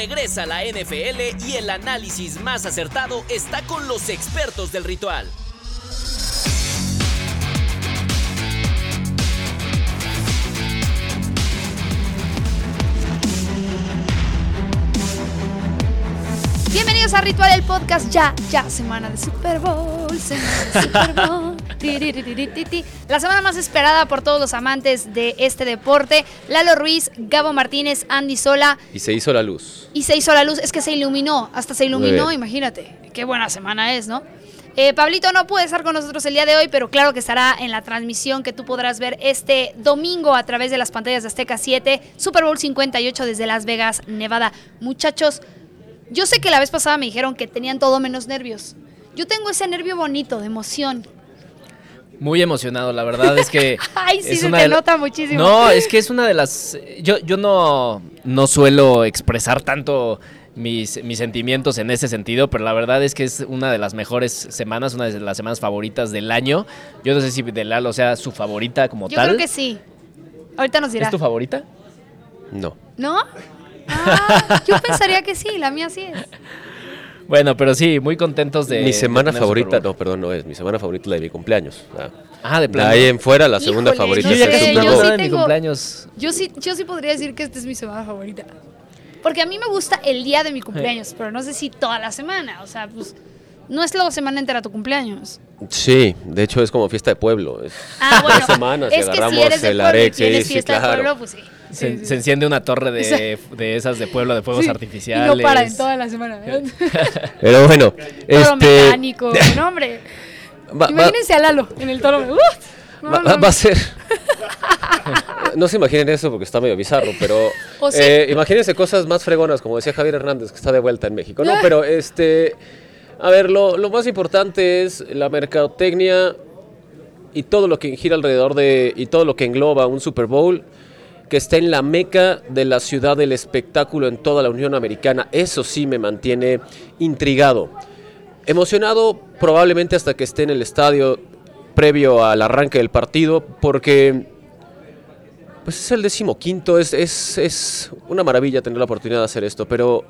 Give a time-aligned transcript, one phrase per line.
[0.00, 5.26] regresa a la NFL y el análisis más acertado está con los expertos del ritual.
[16.72, 21.49] Bienvenidos a Ritual el Podcast, ya, ya, semana de Super Bowl, semana de Super Bowl.
[23.08, 26.24] La semana más esperada por todos los amantes de este deporte.
[26.48, 28.78] Lalo Ruiz, Gabo Martínez, Andy Sola.
[28.92, 29.88] Y se hizo la luz.
[29.94, 32.96] Y se hizo la luz, es que se iluminó, hasta se iluminó, imagínate.
[33.12, 34.22] Qué buena semana es, ¿no?
[34.76, 37.56] Eh, Pablito no puede estar con nosotros el día de hoy, pero claro que estará
[37.58, 41.26] en la transmisión que tú podrás ver este domingo a través de las pantallas de
[41.26, 44.52] Azteca 7, Super Bowl 58 desde Las Vegas, Nevada.
[44.80, 45.42] Muchachos,
[46.10, 48.76] yo sé que la vez pasada me dijeron que tenían todo menos nervios.
[49.16, 51.04] Yo tengo ese nervio bonito, de emoción.
[52.20, 53.78] Muy emocionado, la verdad es que.
[53.94, 55.40] Ay, sí, se te nota muchísimo.
[55.40, 56.78] No, es que es una de las.
[57.00, 60.20] Yo, yo no, no suelo expresar tanto
[60.54, 63.94] mis, mis sentimientos en ese sentido, pero la verdad es que es una de las
[63.94, 66.66] mejores semanas, una de las semanas favoritas del año.
[67.04, 69.28] Yo no sé si de Lalo sea su favorita como Yo tal.
[69.28, 69.78] creo que sí.
[70.58, 71.06] Ahorita nos dirá.
[71.06, 71.64] ¿Es tu favorita?
[72.52, 72.76] No.
[72.98, 73.18] ¿No?
[73.88, 76.18] Ah, yo pensaría que sí, la mía sí es.
[77.30, 78.82] Bueno, pero sí, muy contentos de.
[78.82, 80.44] mi semana de favorita, no, perdón, no es.
[80.44, 81.84] Mi semana favorita es la de mi cumpleaños.
[81.96, 82.10] Ah,
[82.42, 82.90] Ah, de De plano.
[82.90, 84.46] ahí en fuera, la segunda Híjole, favorita no es Yo
[84.80, 86.08] el yo sí de mi cumpleaños.
[86.16, 88.44] Yo sí, yo sí podría decir que esta es mi semana favorita.
[89.22, 91.98] Porque a mí me gusta el día de mi cumpleaños, pero no sé si toda
[92.00, 92.62] la semana.
[92.62, 93.14] O sea, pues
[93.68, 95.38] no es la semana entera tu cumpleaños.
[95.68, 97.62] Sí, de hecho es como fiesta de pueblo.
[97.62, 98.38] Es Ah, bueno.
[98.40, 100.52] dos semanas y es que si agarramos eres de pueblo y Arex, sí, tienes sí,
[100.54, 100.94] fiesta de claro.
[101.02, 101.38] pueblo, pues sí.
[101.72, 102.06] Se, Sí, sí.
[102.06, 105.32] se enciende una torre de, de esas de pueblo de fuegos Sí, artificiales.
[105.32, 106.38] Y no para en toda la semana.
[106.38, 106.62] ¿verdad?
[107.40, 108.56] Pero bueno, Toro este.
[108.84, 109.32] mecánico.
[109.56, 110.00] No, hombre.
[110.70, 112.20] va- va- Imagínense a Lalo en el toro.
[112.20, 112.26] Va,
[113.02, 113.40] no, va- no.
[113.40, 113.76] va a ser.
[115.56, 117.48] no se imaginen eso porque está medio bizarro, pero
[117.80, 117.98] ¿O sí?
[118.02, 121.44] eh, imagínense cosas más fregonas, como decía Javier Hernández, que está de vuelta en México.
[121.44, 122.54] No, pero este.
[123.22, 126.34] A ver, lo, lo más importante es la mercadotecnia
[127.34, 128.92] y todo lo que gira alrededor de.
[128.96, 130.64] y todo lo que engloba un Super Bowl
[131.30, 135.28] que está en la meca de la ciudad del espectáculo en toda la Unión Americana.
[135.30, 136.60] Eso sí me mantiene
[136.98, 137.70] intrigado.
[138.46, 141.20] Emocionado probablemente hasta que esté en el estadio
[141.76, 144.26] previo al arranque del partido, porque
[145.62, 149.68] pues es el decimoquinto, es, es, es una maravilla tener la oportunidad de hacer esto,
[149.68, 150.04] pero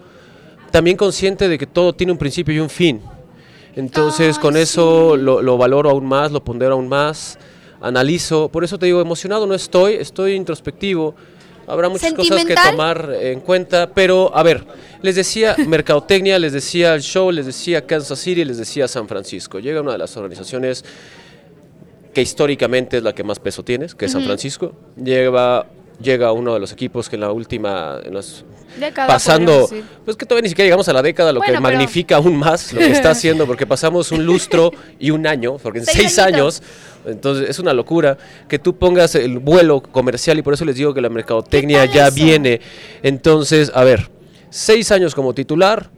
[0.70, 3.02] también consciente de que todo tiene un principio y un fin.
[3.76, 7.38] Entonces Ay, con eso lo valoro aún más, lo pondero aún más,
[7.80, 11.14] analizo, por eso te digo, emocionado no estoy, estoy introspectivo.
[11.66, 14.64] Habrá muchas cosas que tomar en cuenta, pero a ver,
[15.02, 19.60] les decía mercadotecnia, les decía el show, les decía Kansas City, les decía San Francisco.
[19.60, 20.84] Llega una de las organizaciones
[22.12, 24.72] que históricamente es la que más peso tienes, que es San Francisco.
[24.96, 25.66] Lleva,
[26.00, 28.14] llega uno de los equipos que en la última, en
[28.78, 29.68] Década, pasando,
[30.04, 32.72] pues que todavía ni siquiera llegamos a la década, lo Bueno, que magnifica aún más
[32.72, 36.62] lo que está haciendo, porque pasamos un lustro y un año, porque en Seis años,
[37.04, 38.16] entonces es una locura
[38.48, 42.06] que tú pongas el vuelo comercial y por eso les digo que la mercadotecnia ya
[42.06, 42.14] eso?
[42.14, 42.60] viene.
[43.02, 44.08] Entonces, a ver,
[44.50, 45.90] seis años como titular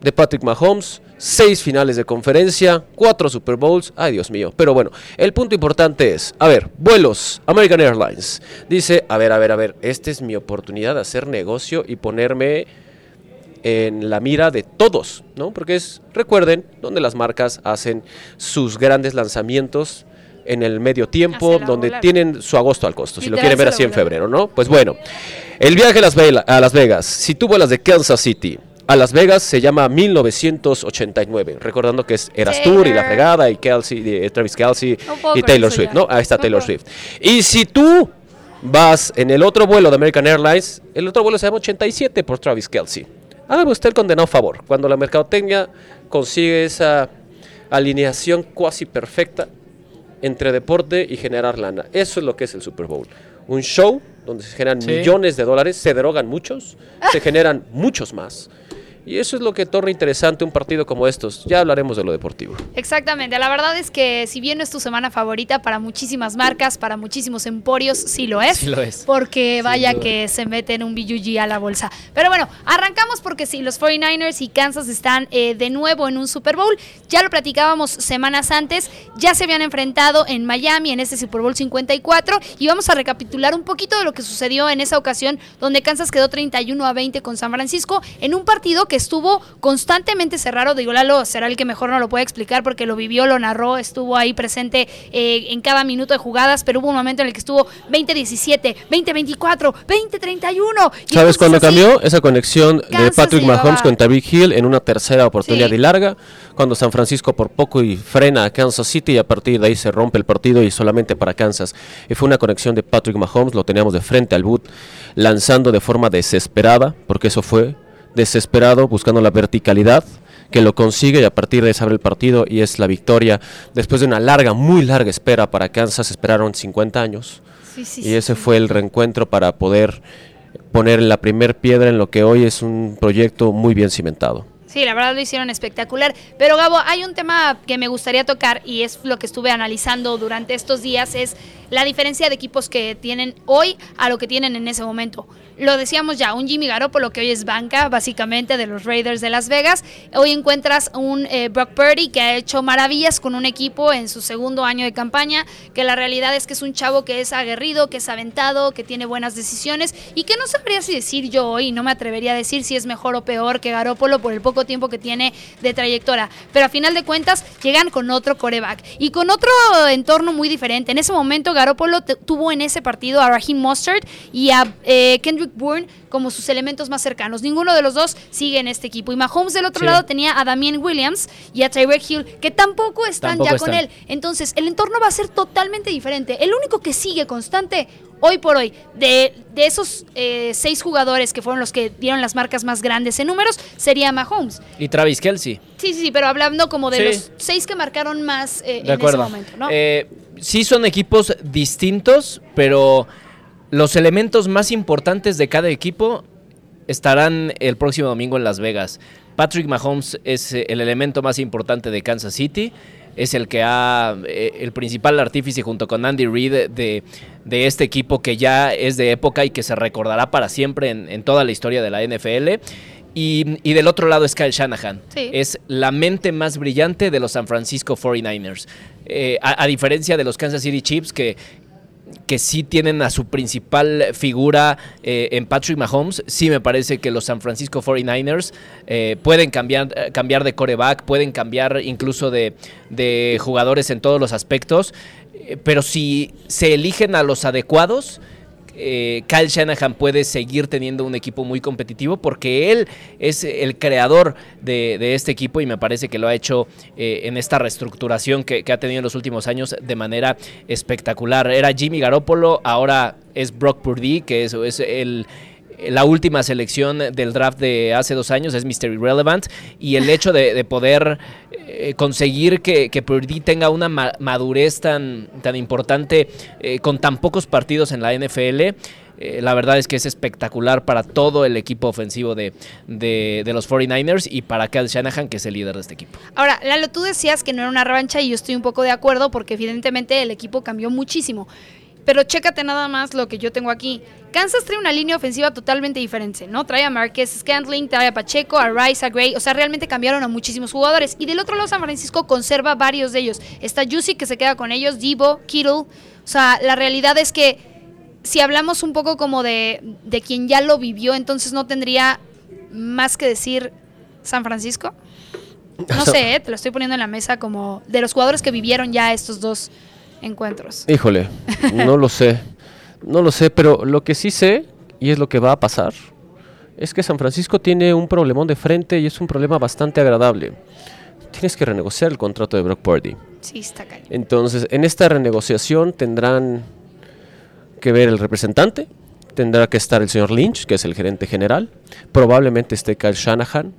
[0.00, 4.52] de Patrick Mahomes, seis finales de conferencia, cuatro Super Bowls, ay Dios mío.
[4.56, 8.40] Pero bueno, el punto importante es, a ver, vuelos, American Airlines.
[8.68, 11.96] Dice, a ver, a ver, a ver, esta es mi oportunidad de hacer negocio y
[11.96, 12.66] ponerme
[13.64, 15.50] en la mira de todos, ¿no?
[15.50, 18.04] Porque es, recuerden, donde las marcas hacen
[18.36, 20.06] sus grandes lanzamientos
[20.44, 22.00] en el medio tiempo, donde volar.
[22.00, 24.46] tienen su agosto al costo, si lo quieren ver así en febrero, ¿no?
[24.46, 24.96] Pues bueno,
[25.58, 28.96] el viaje a Las, Vela- a Las Vegas, si tú vuelas de Kansas City a
[28.96, 34.24] Las Vegas, se llama 1989, recordando que es Eras Tour y la fregada, y Kelsey,
[34.24, 35.94] y Travis Kelsey No y Taylor Swift, ya.
[35.94, 36.06] ¿no?
[36.08, 36.62] Ahí está Taylor.
[36.62, 36.84] Swift.
[37.20, 38.08] Y si tú
[38.62, 42.38] vas en el otro vuelo de American Airlines, el otro vuelo se llama 87 por
[42.38, 43.06] Travis Kelsey.
[43.46, 44.62] Hágame usted el condenado favor.
[44.66, 45.68] Cuando la mercadotecnia
[46.08, 47.08] consigue esa
[47.70, 49.48] alineación cuasi perfecta
[50.22, 51.86] entre deporte y generar lana.
[51.92, 53.06] Eso es lo que es el Super Bowl.
[53.46, 54.90] Un show donde se generan Sí.
[54.90, 56.76] millones de dólares, se derogan muchos,
[57.12, 58.50] se generan muchos más.
[59.08, 61.46] Y eso es lo que torna interesante un partido como estos.
[61.46, 62.54] Ya hablaremos de lo deportivo.
[62.74, 66.76] Exactamente, la verdad es que si bien no es tu semana favorita para muchísimas marcas,
[66.76, 68.58] para muchísimos emporios, sí lo es.
[68.58, 69.04] Sí lo es.
[69.06, 71.90] Porque vaya que se meten un BUG a la bolsa.
[72.12, 76.28] Pero bueno, arrancamos porque sí, los 49ers y Kansas están eh, de nuevo en un
[76.28, 76.76] Super Bowl.
[77.08, 81.56] Ya lo platicábamos semanas antes, ya se habían enfrentado en Miami en este Super Bowl
[81.56, 85.80] 54 y vamos a recapitular un poquito de lo que sucedió en esa ocasión donde
[85.80, 90.74] Kansas quedó 31 a 20 con San Francisco en un partido que estuvo constantemente cerrado.
[90.74, 93.78] Digo, Lalo será el que mejor no lo puede explicar porque lo vivió, lo narró,
[93.78, 97.32] estuvo ahí presente eh, en cada minuto de jugadas, pero hubo un momento en el
[97.32, 100.92] que estuvo 20-17, 20-24, 20-31.
[101.06, 102.00] ¿Sabes cuándo cambió?
[102.02, 106.16] Esa conexión de Patrick Mahomes con Tariq Hill en una tercera oportunidad y larga,
[106.54, 109.76] cuando San Francisco por poco y frena a Kansas City y a partir de ahí
[109.76, 111.74] se rompe el partido y solamente para Kansas.
[112.08, 114.68] Y fue una conexión de Patrick Mahomes, lo teníamos de frente al boot,
[115.14, 117.76] lanzando de forma desesperada, porque eso fue
[118.18, 120.04] desesperado, buscando la verticalidad
[120.50, 122.86] que lo consigue y a partir de ahí se abre el partido y es la
[122.86, 123.40] victoria.
[123.74, 127.42] Después de una larga, muy larga espera para Kansas, esperaron 50 años.
[127.96, 130.02] y ese fue el reencuentro para poder
[130.72, 134.46] poner la primer piedra en lo que hoy es un proyecto muy bien cimentado.
[134.66, 136.14] Sí, la verdad lo hicieron espectacular.
[136.38, 140.18] Pero Gabo, hay un tema que me gustaría tocar y es lo que estuve analizando
[140.18, 141.36] durante estos días, es
[141.70, 145.26] la diferencia de equipos que tienen hoy a lo que tienen en ese momento.
[145.58, 149.28] Lo decíamos ya, un Jimmy Garoppolo que hoy es banca, básicamente, de los Raiders de
[149.28, 149.82] Las Vegas.
[150.14, 154.20] Hoy encuentras un eh, Brock Purdy que ha hecho maravillas con un equipo en su
[154.20, 155.44] segundo año de campaña,
[155.74, 158.84] que la realidad es que es un chavo que es aguerrido, que es aventado, que
[158.84, 162.36] tiene buenas decisiones y que no sabría si decir yo hoy, no me atrevería a
[162.36, 165.74] decir si es mejor o peor que Garoppolo por el poco tiempo que tiene de
[165.74, 166.30] trayectoria.
[166.52, 169.50] Pero a final de cuentas llegan con otro coreback y con otro
[169.90, 170.92] entorno muy diferente.
[170.92, 175.47] En ese momento Garoppolo tuvo en ese partido a Raheem Mustard y a eh, Kendrick
[175.54, 177.42] Bourne como sus elementos más cercanos.
[177.42, 179.12] Ninguno de los dos sigue en este equipo.
[179.12, 183.06] Y Mahomes del otro lado tenía a Damien Williams y a Tyreek Hill, que tampoco
[183.06, 183.88] están ya con él.
[184.06, 186.42] Entonces, el entorno va a ser totalmente diferente.
[186.42, 187.88] El único que sigue constante
[188.20, 192.64] hoy por hoy, de, esos eh, seis jugadores que fueron los que dieron las marcas
[192.64, 194.60] más grandes en números, sería Mahomes.
[194.78, 195.60] Y Travis Kelsey.
[195.76, 199.16] Sí, sí, sí, pero hablando como de los seis que marcaron más eh, en ese
[199.16, 199.68] momento, ¿no?
[199.70, 200.08] Eh,
[200.40, 203.06] sí son equipos distintos, pero
[203.70, 206.24] los elementos más importantes de cada equipo
[206.86, 208.98] estarán el próximo domingo en Las Vegas.
[209.36, 212.72] Patrick Mahomes es eh, el elemento más importante de Kansas City.
[213.14, 217.02] Es el que ha, eh, el principal artífice junto con Andy Reid de,
[217.50, 221.44] este equipo que ya es de época y que se recordará para siempre en, toda
[221.44, 222.60] la historia de la NFL.
[223.14, 225.00] Y, del otro lado es Kyle Shanahan.
[225.16, 228.68] Es la mente más brillante de los San Francisco 49ers.
[229.06, 231.36] Eh, a, diferencia de los Kansas City Chiefs, que,
[232.26, 237.10] que sí tienen a su principal figura eh, en Patrick Mahomes, sí me parece que
[237.10, 238.52] los San Francisco 49ers
[238.86, 242.54] eh, pueden cambiar, eh, cambiar de coreback, pueden cambiar incluso de,
[242.90, 244.94] de jugadores en todos los aspectos,
[245.64, 248.20] pero si se eligen a los adecuados,
[248.78, 252.88] eh, Kyle Shanahan puede seguir teniendo un equipo muy competitivo porque él
[253.18, 257.36] es el creador de, este equipo y me parece que lo ha hecho eh, en
[257.36, 260.36] esta reestructuración que, ha tenido en los últimos años de manera
[260.68, 261.50] espectacular.
[261.50, 265.26] Era Jimmy Garoppolo, ahora es Brock Purdy, que es, es el
[265.88, 268.92] la última selección del draft de hace dos años es Mr.
[268.92, 269.46] Irrelevant
[269.78, 271.18] y el hecho de, poder
[271.50, 276.28] eh, conseguir que, que, Purdy tenga una madurez tan, tan importante
[276.60, 278.74] eh, con tan pocos partidos en la NFL.
[279.20, 282.52] Eh, la verdad es que es espectacular para todo el equipo ofensivo de,
[282.86, 286.20] de, de, los 49ers y para Kyle Shanahan, que es el líder de este equipo.
[286.36, 288.92] Ahora, Lalo, tú decías que no era una revancha y yo estoy un poco de
[288.92, 291.48] acuerdo porque evidentemente el equipo cambió muchísimo.
[292.08, 294.00] Pero chécate nada más lo que yo tengo aquí.
[294.32, 296.64] Kansas trae una línea ofensiva totalmente diferente, ¿no?
[296.64, 299.34] Trae a Marquez Scantling, trae a Pacheco, a Rice, a Gray.
[299.36, 301.16] O sea, realmente cambiaron a muchísimos jugadores.
[301.18, 303.42] Y del otro lado, San Francisco conserva varios de ellos.
[303.60, 305.70] Está Juicy, que se queda con ellos, Divo, Kittle.
[305.72, 305.86] O
[306.24, 307.58] sea, la realidad es que
[308.22, 312.20] si hablamos un poco como de, de quien ya lo vivió, entonces no tendría
[312.72, 313.70] más que decir
[314.22, 314.94] San Francisco.
[315.94, 316.40] No sé, ¿eh?
[316.40, 319.40] te lo estoy poniendo en la mesa como de los jugadores que vivieron ya estos
[319.40, 319.70] dos
[320.22, 320.84] encuentros?
[320.88, 321.28] Híjole,
[321.74, 322.40] no lo sé.
[323.02, 324.66] No lo sé, pero lo que sí sé,
[324.98, 325.92] y es lo que va a pasar,
[326.76, 330.52] es que San Francisco tiene un problemón de frente y es un problema bastante agradable.
[331.30, 333.16] Tienes que renegociar el contrato de Brock Purdy.
[333.40, 334.06] Sí, está cañón.
[334.10, 336.62] Entonces, en esta renegociación tendrán
[337.80, 338.88] que ver el representante,
[339.34, 341.70] tendrá que estar el señor Lynch, que es el gerente general,
[342.10, 343.74] probablemente esté Kyle Shanahan,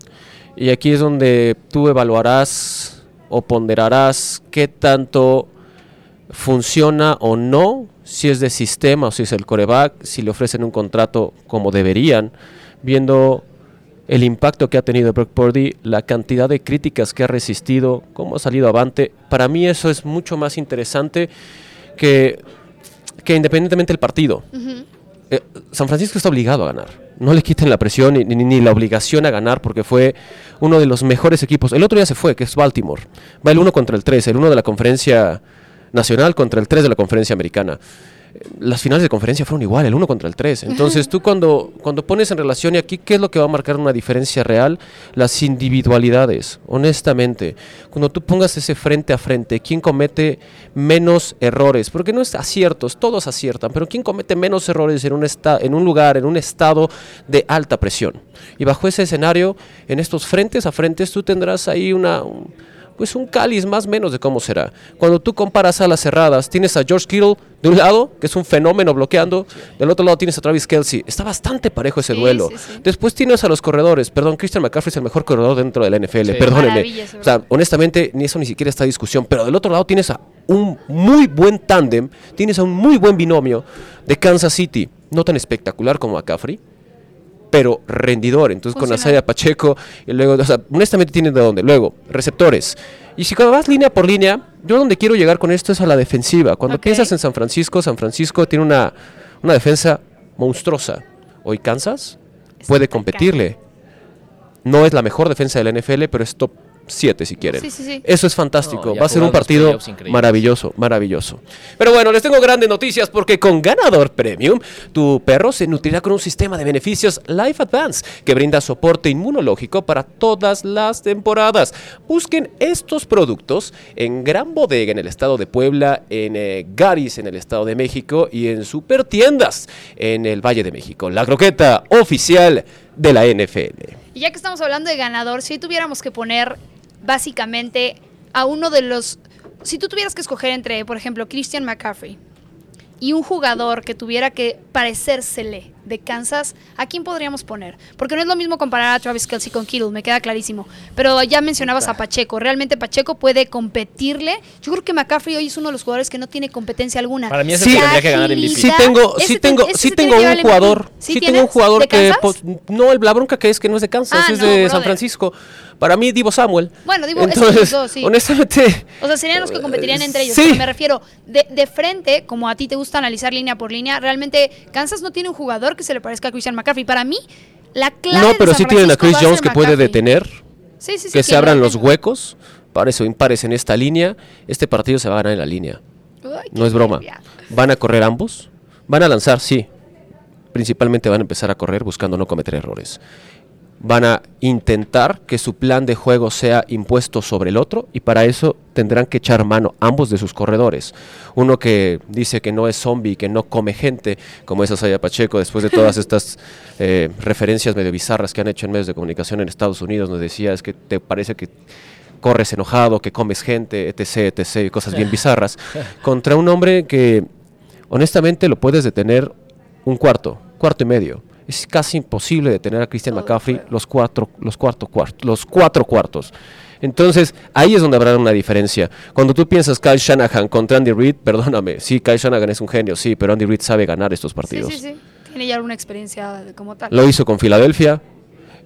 [0.55, 5.47] y aquí es donde tú evaluarás o ponderarás qué tanto
[6.29, 10.63] funciona o no, si es de sistema o si es el coreback, si le ofrecen
[10.63, 12.31] un contrato como deberían,
[12.83, 13.43] viendo
[14.07, 18.35] el impacto que ha tenido Brock Purdy, la cantidad de críticas que ha resistido, cómo
[18.35, 19.11] ha salido avante.
[19.29, 21.29] Para mí eso es mucho más interesante
[21.95, 22.39] que,
[23.23, 24.43] que independientemente del partido.
[25.29, 27.09] Eh, San Francisco está obligado a ganar.
[27.19, 30.15] No le quiten la presión ni, ni, la obligación a ganar porque fue
[30.59, 31.71] uno de los mejores equipos.
[31.73, 33.03] El otro día se fue, que es Baltimore.
[33.45, 35.41] Va el uno contra el 3, el uno de la conferencia
[35.91, 37.79] nacional contra el 3 de la conferencia americana.
[38.59, 40.63] las finales de conferencia fueron igual, el 1 contra el 3.
[40.63, 43.47] Entonces tú cuando, cuando pones en relación, y aquí, ¿qué es lo que va a
[43.47, 44.77] marcar una diferencia real?
[45.15, 47.55] Las individualidades, honestamente.
[47.89, 50.39] Cuando tú pongas ese frente a frente, ¿quién comete
[50.75, 51.89] menos errores?
[51.89, 55.83] Porque no es aciertos, todos aciertan, pero ¿quién comete menos errores en un, en un
[55.83, 56.89] lugar, en un estado
[57.27, 58.21] de alta presión?
[58.57, 62.23] Y bajo ese escenario, en estos frentes a frentes, tú tendrás ahí una
[62.99, 64.73] pues un cáliz más o menos de cómo será.
[64.97, 68.35] Cuando tú comparas a las cerradas, tienes a George Kittle de un lado, que es
[68.35, 69.47] un fenómeno bloqueando,
[69.79, 71.05] del otro lado tienes a Travis Kelsey.
[71.07, 72.49] Está bastante parejo ese duelo.
[72.83, 74.11] Después tienes a los corredores.
[74.11, 76.31] Perdón, Christian McCaffrey es el mejor corredor dentro de la NFL.
[76.37, 77.05] Perdónenme.
[77.17, 79.25] O sea, honestamente, ni eso ni siquiera está discusión.
[79.29, 83.15] Pero del otro lado tienes a un muy buen tándem, tienes a un muy buen
[83.15, 83.63] binomio
[84.05, 84.89] de Kansas City.
[85.09, 86.59] No tan espectacular como McCaffrey,
[87.49, 88.51] pero rendidor.
[88.51, 89.75] Entonces con Asaya Pacheco,
[90.05, 91.63] y luego, o sea, honestamente tienen de dónde.
[91.63, 92.77] Luego, receptores.
[93.17, 95.85] Y si cuando vas línea por línea, yo donde quiero llegar con esto es a
[95.85, 96.55] la defensiva.
[96.55, 98.93] Cuando piensas en San Francisco, San Francisco tiene una,
[99.41, 99.99] una defensa
[100.37, 101.03] monstruosa.
[101.43, 102.17] Hoy Kansas
[102.67, 103.57] puede competirle.
[104.63, 106.51] No es la mejor defensa del NFL, pero es top
[106.89, 107.61] 7 si quieren.
[108.03, 108.95] Eso es fantástico.
[108.95, 109.77] Va a ser un partido
[110.09, 111.39] maravilloso, maravilloso.
[111.77, 114.59] Pero bueno, les tengo grandes noticias porque con Ganador Premium,
[114.91, 119.85] tu perro se nutrirá con un sistema de beneficios Life Advance que brinda soporte inmunológico
[119.85, 121.73] para todas las temporadas.
[122.07, 127.27] Busquen estos productos en Gran Bodega en el estado de Puebla, en eh, Garis en
[127.27, 131.09] el estado de México y en Super Tiendas en el Valle de México.
[131.09, 132.63] La croqueta oficial
[132.95, 133.95] de la NFL.
[134.13, 136.57] Y ya que estamos hablando de ganador, si tuviéramos que poner
[137.03, 137.95] básicamente
[138.33, 139.19] a uno de los...
[139.63, 142.17] Si tú tuvieras que escoger entre, por ejemplo, Christian McCaffrey
[142.99, 147.77] y un jugador que tuviera que parecérsele de Kansas, ¿a quién podríamos poner?
[147.97, 150.67] Porque no es lo mismo comparar a Travis Kelsey con Kittle, me queda clarísimo.
[150.95, 152.39] Pero ya mencionabas a Pacheco.
[152.39, 154.39] Realmente Pacheco puede competirle.
[154.61, 157.29] Yo creo que McCaffrey hoy es uno de los jugadores que no tiene competencia alguna.
[157.29, 160.41] Para mí es que tendría que ganar el Sí tengo, sí tengo, sí tengo un
[160.41, 160.91] jugador.
[160.99, 163.81] Sí, tengo un jugador que pues, no, el, la bronca que es que no es
[163.81, 165.33] de Kansas, ah, es de San Francisco.
[165.79, 166.69] Para mí, Divo Samuel.
[166.85, 168.03] Bueno, Divo Entonces, dos, sí.
[168.05, 168.85] Honestamente.
[169.01, 170.35] O sea, serían los que competirían entre ellos.
[170.35, 173.99] Pero me refiero, de, de, frente, como a ti te gusta analizar línea por línea,
[174.01, 176.83] realmente Kansas no tiene un jugador que se le parezca a Christian McCaffrey.
[176.83, 177.17] Para mí,
[177.73, 178.27] la clave.
[178.27, 180.29] No, pero sí tienen a Chris Jones que puede detener.
[180.79, 182.35] Sí, sí, que se abran los huecos.
[182.73, 184.17] Para eso impares en esta línea.
[184.47, 185.81] Este partido se va a ganar en la línea.
[186.51, 186.99] no es broma.
[187.49, 188.49] Van a correr ambos.
[188.87, 189.67] Van a lanzar, sí.
[190.51, 192.99] Principalmente van a empezar a correr buscando no cometer errores
[193.81, 198.25] van a intentar que su plan de juego sea impuesto sobre el otro y para
[198.25, 200.93] eso tendrán que echar mano ambos de sus corredores.
[201.35, 205.39] Uno que dice que no es zombie, que no come gente, como es Asaya Pacheco,
[205.39, 206.37] después de todas estas
[206.77, 210.19] eh, referencias medio bizarras que han hecho en medios de comunicación en Estados Unidos, nos
[210.19, 211.47] decía, es que te parece que
[212.19, 215.57] corres enojado, que comes gente, etc., etc., y cosas bien bizarras,
[216.01, 217.23] contra un hombre que
[217.87, 219.31] honestamente lo puedes detener
[219.85, 224.55] un cuarto, cuarto y medio es casi imposible detener a Christian McCaffrey los cuatro, los,
[224.55, 224.87] cuarto,
[225.23, 226.31] los cuatro cuartos.
[226.79, 228.87] Entonces, ahí es donde habrá una diferencia.
[229.13, 232.95] Cuando tú piensas Kyle Shanahan contra Andy Reid, perdóname, sí, Kyle Shanahan es un genio,
[232.95, 234.71] sí, pero Andy Reid sabe ganar estos partidos.
[234.71, 234.99] Sí, sí, sí.
[235.29, 236.89] Tiene ya alguna experiencia como tal.
[236.95, 237.99] Lo hizo con Filadelfia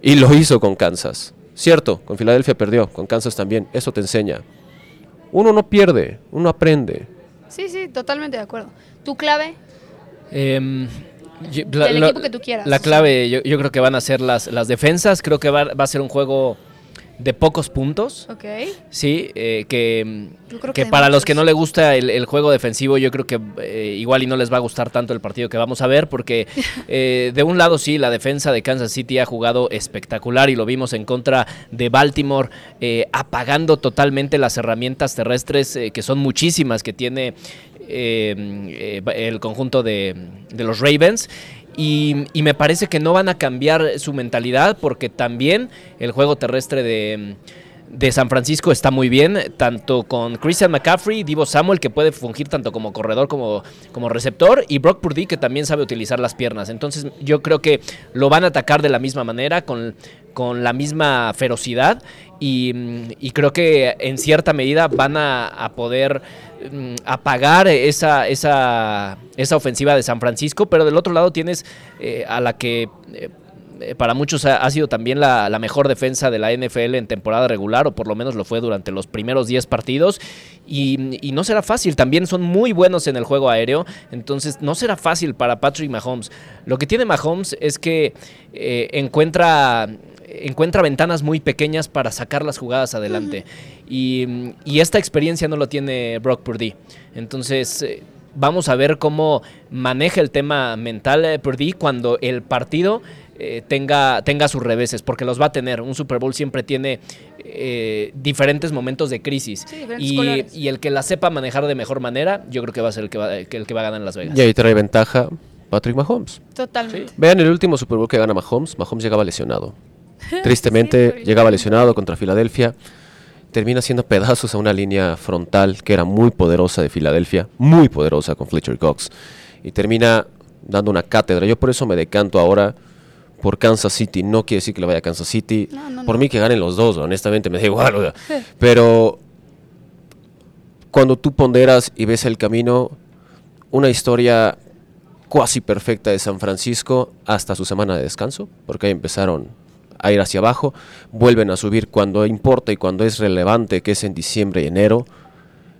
[0.01, 1.33] y lo hizo con Kansas.
[1.55, 3.69] Cierto, con Filadelfia perdió, con Kansas también.
[3.71, 4.41] Eso te enseña.
[5.31, 7.07] Uno no pierde, uno aprende.
[7.47, 8.69] Sí, sí, totalmente de acuerdo.
[9.05, 9.55] ¿Tu clave?
[10.31, 10.87] Eh,
[11.71, 12.67] la, equipo que tú quieras.
[12.67, 15.21] La clave, yo, creo que van a ser las, las defensas.
[15.21, 16.57] Creo que va, a ser un juego
[17.19, 18.27] de pocos puntos.
[18.29, 18.43] Ok.
[18.89, 20.29] Sí, eh, que,
[20.73, 24.23] que, para los que no le gusta el, juego defensivo, yo creo que eh, igual
[24.23, 26.47] y no les va a gustar tanto el partido que vamos a ver, porque
[26.87, 30.65] eh, de un lado sí, la defensa de Kansas City ha jugado espectacular y lo
[30.65, 32.49] vimos en contra de Baltimore,
[33.11, 37.35] apagando totalmente las herramientas terrestres, que son muchísimas que tiene
[37.87, 40.15] el conjunto de,
[40.53, 41.29] de los Ravens.
[41.75, 46.83] Y, me parece que no van a cambiar su mentalidad porque también el juego terrestre
[46.83, 47.35] de,
[48.11, 52.71] San Francisco está muy bien, tanto con Christian McCaffrey, Divo Samuel, que puede fungir tanto
[52.71, 56.69] como corredor como, como receptor, y Brock Purdy, que también sabe utilizar las piernas.
[56.69, 57.81] Entonces yo creo que
[58.13, 59.95] lo van a atacar de la misma manera, con,
[60.33, 62.01] con la misma ferocidad,
[62.39, 66.21] y, creo que en cierta medida van a poder
[66.71, 71.65] Mm, apagar esa, esa, esa ofensiva de San Francisco, pero del otro lado tienes
[71.99, 73.29] eh, a la que eh,
[73.97, 77.95] para muchos ha, sido también la, mejor defensa de la NFL en temporada regular, o
[77.95, 80.19] por lo menos lo fue durante los primeros 10 partidos.
[80.67, 80.97] Y,
[81.33, 85.33] no será fácil, también son muy buenos en el juego aéreo, entonces no será fácil
[85.33, 86.31] para Patrick Mahomes.
[86.65, 88.13] Lo que tiene Mahomes es que
[88.53, 89.89] encuentra
[90.25, 93.45] encuentra ventanas muy pequeñas para sacar las jugadas adelante.
[93.87, 96.75] y, esta experiencia no lo tiene Brock Purdy.
[97.15, 98.03] Entonces, eh,
[98.35, 103.01] vamos a ver cómo maneja el tema mental eh, Purdy cuando el partido
[103.39, 105.81] eh, tenga, tenga sus reveses, porque los va a tener.
[105.81, 106.99] Un Super Bowl siempre tiene
[107.39, 109.65] eh, diferentes momentos de crisis.
[109.67, 112.91] Sí, y, el que la sepa manejar de mejor manera, yo creo que va a
[112.91, 114.37] ser el que va, que el que va a ganar en Las Vegas.
[114.37, 115.29] Y ahí trae ventaja
[115.69, 116.41] Patrick Mahomes.
[116.53, 117.13] Totalmente.
[117.17, 118.77] Vean el último Super Bowl que gana Mahomes.
[118.77, 119.73] Mahomes llegaba lesionado.
[120.43, 122.75] Tristemente, Sí, llegaba lesionado contra Filadelfia.
[123.51, 127.47] Termina haciendo pedazos a una línea frontal que era muy poderosa de Filadelfia.
[127.57, 129.09] Muy poderosa con Fletcher Cox.
[129.63, 130.27] Y termina
[130.61, 131.47] dando una cátedra.
[131.47, 132.75] Yo por eso me decanto ahora
[133.43, 134.23] por Kansas City.
[134.23, 135.67] No quiere decir que le vaya a Kansas City.
[135.69, 136.19] No, no, por no.
[136.19, 137.93] mí que ganen los dos, honestamente me da igual.
[137.95, 138.13] o sea.
[138.57, 139.19] Pero
[140.91, 142.91] cuando tú ponderas y ves el camino,
[143.69, 144.57] una historia
[145.27, 149.49] cuasi perfecta de San Francisco hasta su semana de descanso, porque ahí empezaron
[149.99, 150.73] a ir hacia abajo,
[151.11, 155.05] vuelven a subir cuando importa y cuando es relevante, que es en diciembre y enero.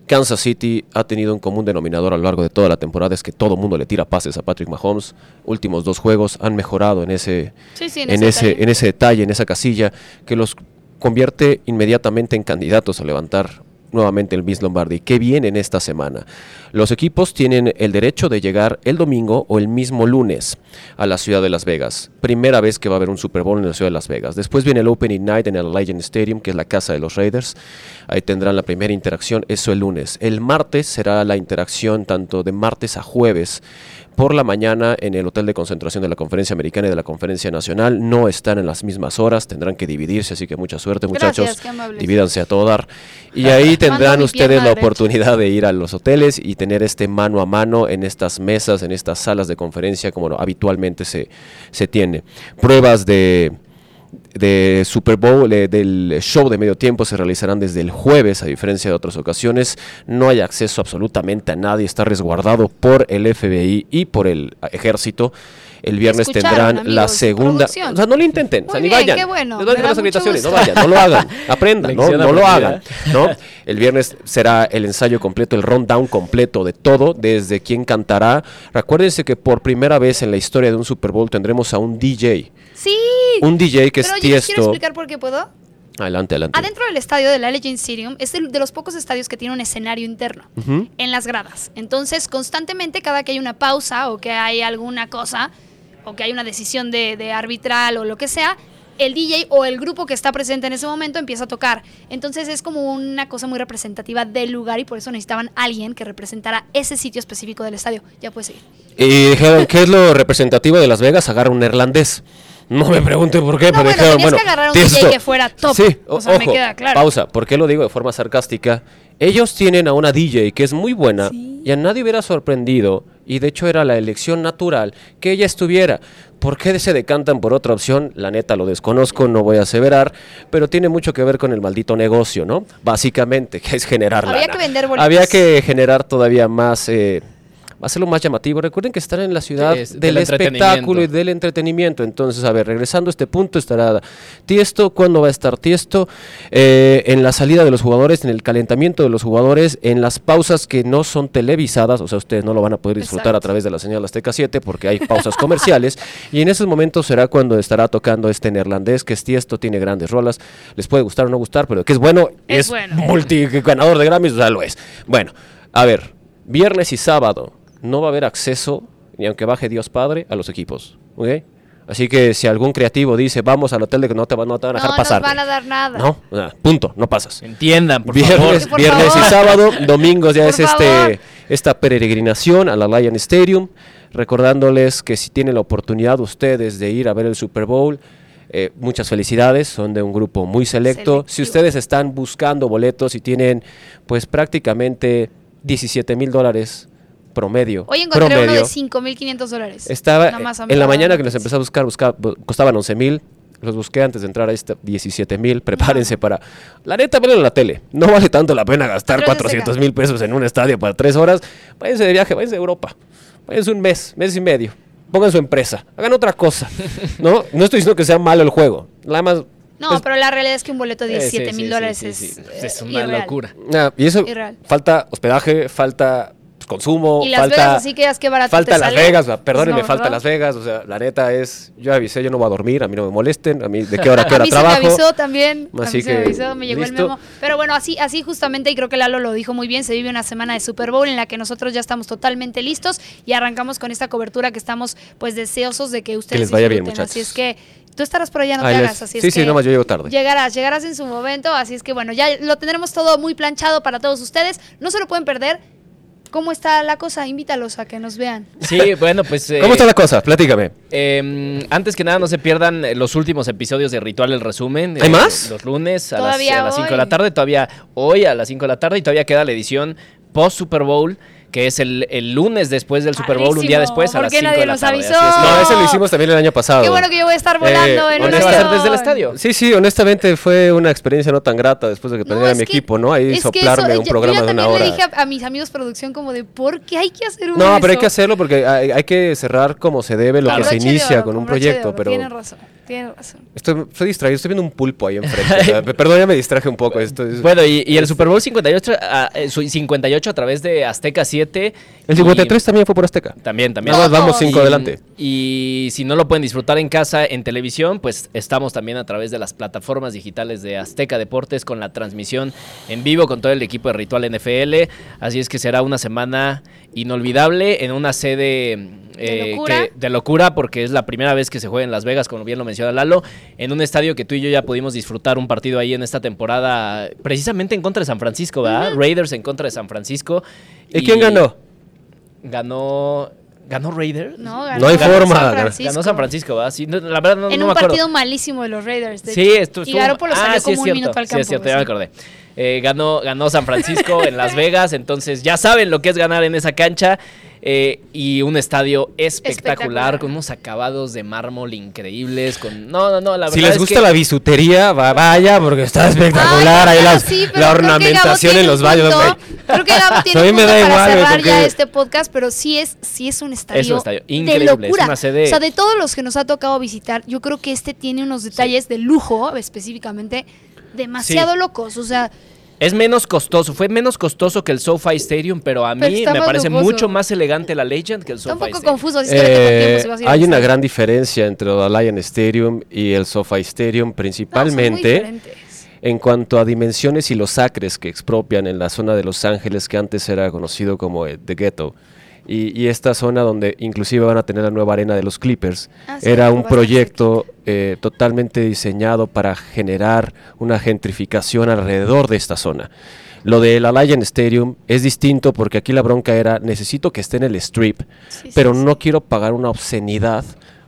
[0.08, 3.24] Kansas City ha tenido un común denominador a lo largo de toda la temporada, es
[3.24, 5.16] que todo mundo le tira pases a Patrick Mahomes.
[5.46, 8.64] Últimos dos juegos han mejorado en ese, Sí, sí, en en, ese detalle.
[8.64, 9.94] en ese detalle, en esa casilla,
[10.26, 10.56] que los
[11.00, 13.63] convierte inmediatamente en candidatos a levantar
[13.94, 15.00] nuevamente el Miss Lombardi.
[15.00, 16.26] ¿Qué viene en esta semana?
[16.72, 20.58] Los equipos tienen el derecho de llegar el domingo o el mismo lunes
[20.98, 22.12] a la ciudad de Las Vegas.
[22.20, 24.36] Primera vez que va a haber un Super Bowl en la ciudad de Las Vegas.
[24.36, 27.16] Después viene el Opening Night en el Legend Stadium, que es la casa de los
[27.16, 27.56] Raiders.
[28.08, 30.18] Ahí tendrán la primera interacción, eso el lunes.
[30.20, 33.62] El martes será la interacción tanto de martes a jueves
[34.16, 37.04] por la mañana en el hotel de concentración de la Conferencia Americana y de la
[37.04, 38.10] Conferencia Nacional.
[38.10, 41.62] No están en las mismas horas, tendrán que dividirse, así que mucha suerte muchachos.
[41.64, 42.00] Gracias.
[42.00, 42.88] Divídanse a todo dar.
[43.34, 44.80] Y ahí tendrán ustedes la derecha.
[44.80, 48.84] oportunidad de ir a los hoteles y tener este mano a mano en estas mesas,
[48.84, 51.30] en estas salas de conferencia como habitualmente se,
[51.72, 52.24] se tiene.
[52.60, 53.52] Pruebas de
[54.34, 58.46] de Super Bowl, eh, del show de medio tiempo se realizarán desde el jueves, a
[58.46, 59.78] diferencia de otras ocasiones.
[60.08, 65.34] No hay acceso absolutamente a nadie, está resguardado por el FBI y por el ejército.
[65.84, 67.66] El viernes Escucharon, tendrán la segunda.
[67.66, 67.94] producción.
[67.94, 69.18] O sea, no lo intenten, o sea, Muy ni bien, vayan.
[69.18, 69.98] qué bueno, Les doy las
[70.44, 72.82] no vayan, no lo hagan, aprendan, no, no lo hagan.
[73.12, 73.28] ¿no?
[73.66, 78.46] El viernes será el ensayo completo, el rundown completo de todo, desde quién cantará.
[78.74, 82.00] Recuérdense que por primera vez en la historia de un Super Bowl tendremos a un
[82.00, 82.50] DJ.
[82.74, 82.98] Sí.
[83.42, 85.50] Un DJ que Pero es yo quiero explicar por qué puedo.
[86.00, 86.58] Adelante, adelante.
[86.60, 89.62] Adentro del estadio del Allegiant Stadium es el- de los pocos estadios que tiene un
[89.62, 90.88] escenario interno Ujú.
[90.98, 91.72] en las gradas.
[91.76, 95.52] Entonces, constantemente, cada que hay una pausa o que hay alguna cosa
[96.04, 98.58] o que hay una decisión de, de arbitral o lo que sea,
[98.98, 101.84] el DJ o el grupo que está presente en ese momento empieza a tocar.
[102.10, 106.04] Entonces es como una cosa muy representativa del lugar y por eso necesitaban alguien que
[106.06, 108.02] representara ese sitio específico del estadio.
[108.20, 108.62] Ya puedes seguir.
[108.98, 111.30] Y dijeron, ¿qué es lo representativo de Las Vegas?
[111.30, 112.24] Agarra un neerlandés.
[112.74, 114.74] No me pregunte por qué, No, pero bueno, que agarrar un.
[114.74, 115.76] DJ que fuera top.
[115.76, 117.00] Sí, O o- sea, me ojo, queda claro.
[117.00, 118.84] Pausa, ¿por qué lo digo de forma sarcástica?
[119.20, 123.40] Ellos tienen a una DJ que es muy buena y a nadie hubiera sorprendido, y
[123.40, 126.02] de hecho era la elección natural, que ella estuviera.
[126.40, 128.12] ¿Por qué se decantan por otra opción?
[128.16, 130.12] La neta lo desconozco, no voy a aseverar,
[130.50, 132.66] pero tiene mucho que ver con el maldito negocio, ¿no?
[132.84, 134.52] Básicamente, que es generar Había lana.
[134.54, 135.06] que vender boletos.
[135.06, 136.90] Había que generar todavía más...
[136.90, 137.22] Eh,
[137.84, 138.62] hacerlo más llamativo.
[138.62, 142.04] Recuerden que están en la ciudad Sí, es del, del espectáculo y del entretenimiento.
[142.04, 144.02] Entonces, a ver, regresando a este punto, estará
[144.46, 144.90] Tiesto.
[144.92, 146.08] ¿Cuándo va a estar Tiesto?
[146.52, 150.20] Eh, en la salida de los jugadores, en el calentamiento de los jugadores, en las
[150.20, 153.38] pausas que no son televisadas, o sea, ustedes no lo van a poder disfrutar Exacto.
[153.38, 155.98] a través de la señal Azteca 7 porque hay pausas comerciales.
[156.32, 160.10] Y en esos momentos será cuando estará tocando este neerlandés, que es Tiesto, tiene grandes
[160.10, 160.40] rolas.
[160.76, 162.96] Les puede gustar o no gustar, pero que es bueno, Es es, bueno.
[162.96, 164.78] multi ganador de Grammys, o sea, lo es.
[165.08, 165.34] Bueno,
[165.72, 166.14] a ver,
[166.46, 168.82] viernes y sábado no va a haber acceso,
[169.18, 170.98] ni aunque baje Dios Padre, a los equipos.
[171.16, 171.28] ¿ok?
[171.86, 174.58] Así que si algún creativo dice, vamos al hotel de que no te, va- no
[174.58, 175.22] te van a No dejar nos pasar.
[175.22, 176.00] van a dar nada.
[176.00, 177.44] No, o sea, punto, no pasas.
[177.44, 178.70] Entiendan, por Viernes, favor.
[178.70, 181.20] Por viernes y sábado, domingos ya Por es este
[181.50, 183.68] esta peregrinación a la Lion Stadium,
[184.14, 188.00] recordándoles que si tienen la oportunidad ustedes de ir a ver el Super Bowl,
[188.50, 191.26] eh, muchas felicidades, son de un grupo muy selecto.
[191.28, 193.62] Si ustedes están buscando boletos y tienen
[194.06, 195.30] pues prácticamente
[195.64, 196.88] 17 mil dólares
[197.34, 199.90] promedio, Hoy encontré uno promedio, de 5.500 dólares.
[199.90, 200.30] estaba
[200.70, 203.22] en la mañana que los empecé a buscar, buscaba- bu- costaban 11 mil.
[203.62, 205.62] Los busqué antes de entrar a este 17 mil.
[205.62, 206.38] Prepárense para.
[206.84, 207.82] La neta, véanlo en la tele.
[207.94, 209.82] No vale tanto la pena gastar Pero es de 400 seca.
[209.82, 211.40] mil pesos en un estadio para tres horas.
[211.80, 212.94] Váyanse de viaje, váyanse a Europa.
[213.48, 214.74] Váyanse un mes, mes y medio.
[215.12, 215.86] Pongan su empresa.
[215.96, 216.70] Hagan otra cosa.
[217.20, 218.88] No, no estoy diciendo que sea malo el juego.
[219.06, 219.44] Nada más.
[219.80, 221.66] No, pues, pero la realidad es que un boleto de Eh, sí, 17 sí, mil
[221.68, 223.22] sí, dólares sí, es, eh, una irreal.
[223.22, 223.56] locura.
[223.74, 224.58] Ah, y eso Irreal.
[224.66, 226.34] falta hospedaje, falta
[226.66, 227.22] consumo.
[227.26, 229.02] Y Las falta, Vegas, así que qué barato Falta te Las sale.
[229.02, 230.10] Vegas, perdónenme, Pues no, falta.
[230.10, 230.56] Las Vegas.
[230.56, 233.06] O sea, la neta es, yo avisé, yo no voy a dormir, a mí no
[233.06, 234.76] me molesten, a mí de qué hora a qué A hora mí trabajo.
[234.76, 235.70] se me avisó también.
[235.78, 236.96] a Así mí se me que, avisó, me llegó listo.
[236.98, 237.20] el memo.
[237.40, 240.10] Pero bueno, así, así justamente, y creo que Lalo lo dijo muy bien, se vive
[240.10, 243.80] una semana de Super Bowl en la que nosotros ya estamos totalmente listos y arrancamos
[243.80, 247.04] con esta cobertura que estamos pues deseosos de que ustedes les vaya bien, disfruten.
[247.06, 247.30] Así muchachos.
[247.30, 247.58] es que
[247.96, 249.02] tú estarás por allá, no Ahí te hagas.
[249.04, 250.10] Así sí, es sí, que nomás yo llego tarde.
[250.10, 253.84] Llegarás, llegarás en su momento, así es que bueno, ya lo tendremos todo muy planchado
[253.84, 254.60] para todos ustedes.
[254.80, 255.60] No se lo pueden perder.
[256.34, 257.28] ¿Cómo está la cosa?
[257.28, 258.48] Invítalos a que nos vean.
[258.60, 259.52] Sí, bueno, pues...
[259.52, 260.20] eh, ¿Cómo está la cosa?
[260.20, 260.72] Platícame.
[260.90, 264.98] Eh, antes que nada, no se pierdan eh, los últimos episodios de Ritual el Resumen.
[265.00, 265.52] ¿Hay eh, más?
[265.52, 268.48] Los lunes a las, Todavía a las 5 de la tarde, todavía hoy a las
[268.48, 269.96] 5 de la tarde y todavía queda la edición
[270.32, 271.20] post Super Bowl,
[271.54, 274.32] que es el, el lunes después del Super Bowl, un día después a ¿por las
[274.34, 275.00] qué 5 nadie de la nos tarde.
[275.00, 276.82] Así es No, ese lo hicimos también el año pasado.
[276.84, 278.72] Qué bueno que yo voy a estar volando en un ¿dónde va a avión.
[278.74, 279.34] desde el estadio?
[279.38, 282.58] Sí, sí, honestamente fue una experiencia no tan grata después de que No, perdiera es
[282.58, 283.14] mi que- equipo, ¿no?
[283.14, 284.86] Ahí soplarme eso, un yo- programa yo de una también hora.
[284.86, 287.52] le dije a, a mis amigos de producción como de, ¿por qué hay que hacer
[287.52, 290.48] uno No, pero hay que hacerlo porque hay, hay que cerrar como se debe lo
[290.48, 290.64] Claro.
[290.64, 293.42] que se inicia oro, con un proyecto, oro, pero Tienes razón, tienes razón.
[293.56, 295.54] Estoy, estoy distraído, estoy viendo un pulpo ahí enfrente.
[295.62, 297.00] o sea, perdón, ya me distraje un poco.
[297.00, 300.62] Esto es- Bueno, y, y el Super Bowl 58 a, eh, su- 58 a través
[300.62, 301.74] de Azteca 7.
[302.08, 303.36] el y- 53 también fue por Azteca.
[303.44, 303.94] También, también.
[303.94, 304.40] Nada más vamos Todos.
[304.40, 305.00] cinco Y- adelante.
[305.18, 309.32] Y si no lo pueden disfrutar en casa, en televisión, pues estamos también a través
[309.32, 312.52] de las plataformas digitales de Azteca Deportes con la transmisión
[312.90, 314.90] en vivo con todo el equipo de Ritual NFL.
[315.20, 316.64] Así es que será una semana
[316.94, 319.84] inolvidable en una sede ¿De locura?
[319.88, 322.44] que- de locura porque es la primera vez que se juega en Las Vegas, como
[322.44, 323.24] bien lo menciona Lalo,
[323.58, 326.20] en un estadio que tú y yo ya pudimos disfrutar un partido ahí en esta
[326.20, 328.94] temporada, precisamente en contra de San Francisco, ¿verdad?
[328.96, 330.44] Raiders en contra de San Francisco.
[330.90, 331.56] ¿Y quién ganó?
[332.44, 333.32] Ganó.
[333.70, 334.38] ¿Ganó Raiders?
[334.40, 335.36] No, No hay ganó forma.
[335.36, 336.72] San Ganó Ganó San Francisco, ¿verdad?
[336.72, 337.88] Sí, no, la verdad no, en no un me acuerdo.
[337.88, 339.24] partido malísimo de los Raiders.
[339.24, 341.26] de Sí, esto Y estuvo- Garoppolo ah, salió sí, como es un cierto, minuto al
[341.26, 341.42] Sí, campo.
[341.42, 341.92] es cierto, pues, ya me sí.
[341.92, 342.10] acordé.
[342.58, 346.44] Eh, ganó, ganó San Francisco en Las Vegas, entonces ya saben lo que es ganar
[346.44, 347.18] en esa cancha.
[347.66, 350.20] Eh, y un estadio espectacular, Espectacular.
[350.20, 352.58] con unos acabados de mármol increíbles.
[352.58, 352.90] Con...
[352.92, 355.84] No, no, no, la verdad Si les es gusta que- la bisutería, va- vaya, porque
[355.84, 356.90] está espectacular.
[356.90, 359.14] Ay, ahí las- sí, la ornamentación en los baños.
[359.14, 359.38] punto.
[359.66, 362.52] Creo que Gabo tiene un me punto da para igual, cerrar ya este podcast, pero
[362.52, 365.06] sí es, sí es un estadio, Es un estadio de increíble, es locura.
[365.06, 367.72] una sede- O sea, de todos los que nos ha tocado visitar, yo creo que
[367.72, 370.46] este tiene unos detalles de lujo, específicamente,
[370.94, 371.60] demasiado Sí.
[371.60, 371.96] locos.
[371.96, 372.30] O sea,
[372.80, 376.70] Es menos costoso, fue menos costoso que el SoFi Stadium, pero a mí me parece
[376.70, 376.84] lujoso.
[376.92, 378.92] mucho más elegante la Legend que el está un SoFi poco Stadium.
[378.92, 379.20] confuso.
[379.20, 382.20] Así es que vete con Eh, tiempo si hay una gran diferencia entre el Allianz
[382.26, 385.34] Stadium y el SoFi Stadium, No, son muy principalmente
[386.02, 389.88] en cuanto a dimensiones y los acres que expropian en la zona de Los Ángeles,
[389.88, 391.96] que antes era conocido como eh, The Ghetto.
[392.46, 395.90] Y, y esta zona donde inclusive van a tener la nueva arena de los Clippers,
[396.08, 402.58] Ah, sí, era un proyecto eh, totalmente diseñado para generar una gentrificación alrededor de esta
[402.58, 402.92] zona.
[403.46, 407.44] Lo del Allianz Stadium es distinto porque aquí la bronca era necesito que esté en
[407.44, 408.84] el strip, sí, pero sí.
[408.84, 410.44] no quiero pagar una obscenidad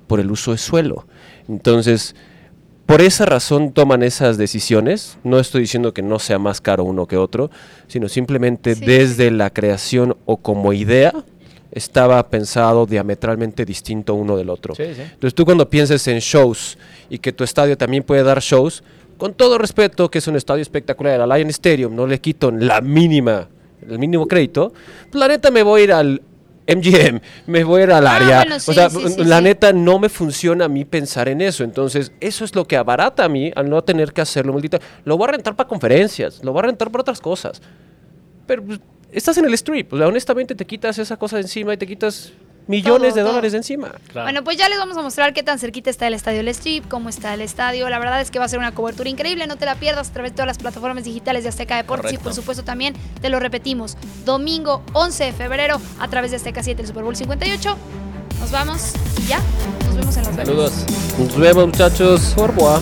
[0.08, 1.06] por el uso de suelo.
[1.50, 2.16] Entonces,
[2.86, 5.18] por esa razón toman esas decisiones.
[5.24, 7.50] No estoy diciendo que no sea más caro uno que otro,
[7.88, 8.86] sino simplemente Sí.
[8.86, 11.14] desde la creación o como idea
[11.76, 14.74] estaba pensado diametralmente distinto uno del otro.
[14.74, 15.02] Sí, sí.
[15.02, 16.78] Entonces tú cuando pienses en shows
[17.10, 18.84] y que tu estadio también puede dar shows,
[19.18, 22.82] con todo respeto que es un estadio espectacular, el Lion Stadium, no le quito la
[22.82, 23.48] mínima,
[23.88, 24.74] el mínimo crédito,
[25.12, 26.22] pues la neta me voy a ir al
[26.68, 28.38] MGM, me voy a ir al Ah, área.
[28.40, 29.44] bueno, sí, o sea, sí, sí, la sí.
[29.44, 31.64] neta no me funciona a mí pensar en eso.
[31.64, 34.52] Entonces, eso es lo que abarata a mí al no tener que hacerlo.
[34.52, 34.80] maldita.
[35.04, 37.62] Lo voy a rentar para conferencias, lo voy a rentar para otras cosas.
[38.48, 38.80] Pero pues,
[39.12, 41.88] estás en el strip, o sea, honestamente te quitas esa cosa de encima y te
[41.88, 42.34] quitas
[42.68, 43.30] millones Todo, de todo.
[43.30, 43.92] dólares de encima.
[44.12, 44.26] Claro.
[44.26, 46.88] Bueno, pues ya les vamos a mostrar qué tan cerquita está el estadio del Strip,
[46.88, 47.88] cómo está el estadio.
[47.90, 50.14] La verdad es que va a ser una cobertura increíble, no te la pierdas a
[50.14, 53.40] través de todas las plataformas digitales de Azteca Deportes y por supuesto también, te lo
[53.40, 57.78] repetimos, domingo 11 de febrero a través de Azteca 7, el Super Bowl 58.
[58.40, 59.40] Nos vamos y ya,
[59.86, 60.48] nos vemos en las Vegas.
[60.48, 60.74] Saludos.
[61.20, 62.36] Nos vemos muchachos.
[62.38, 62.82] Au revoir.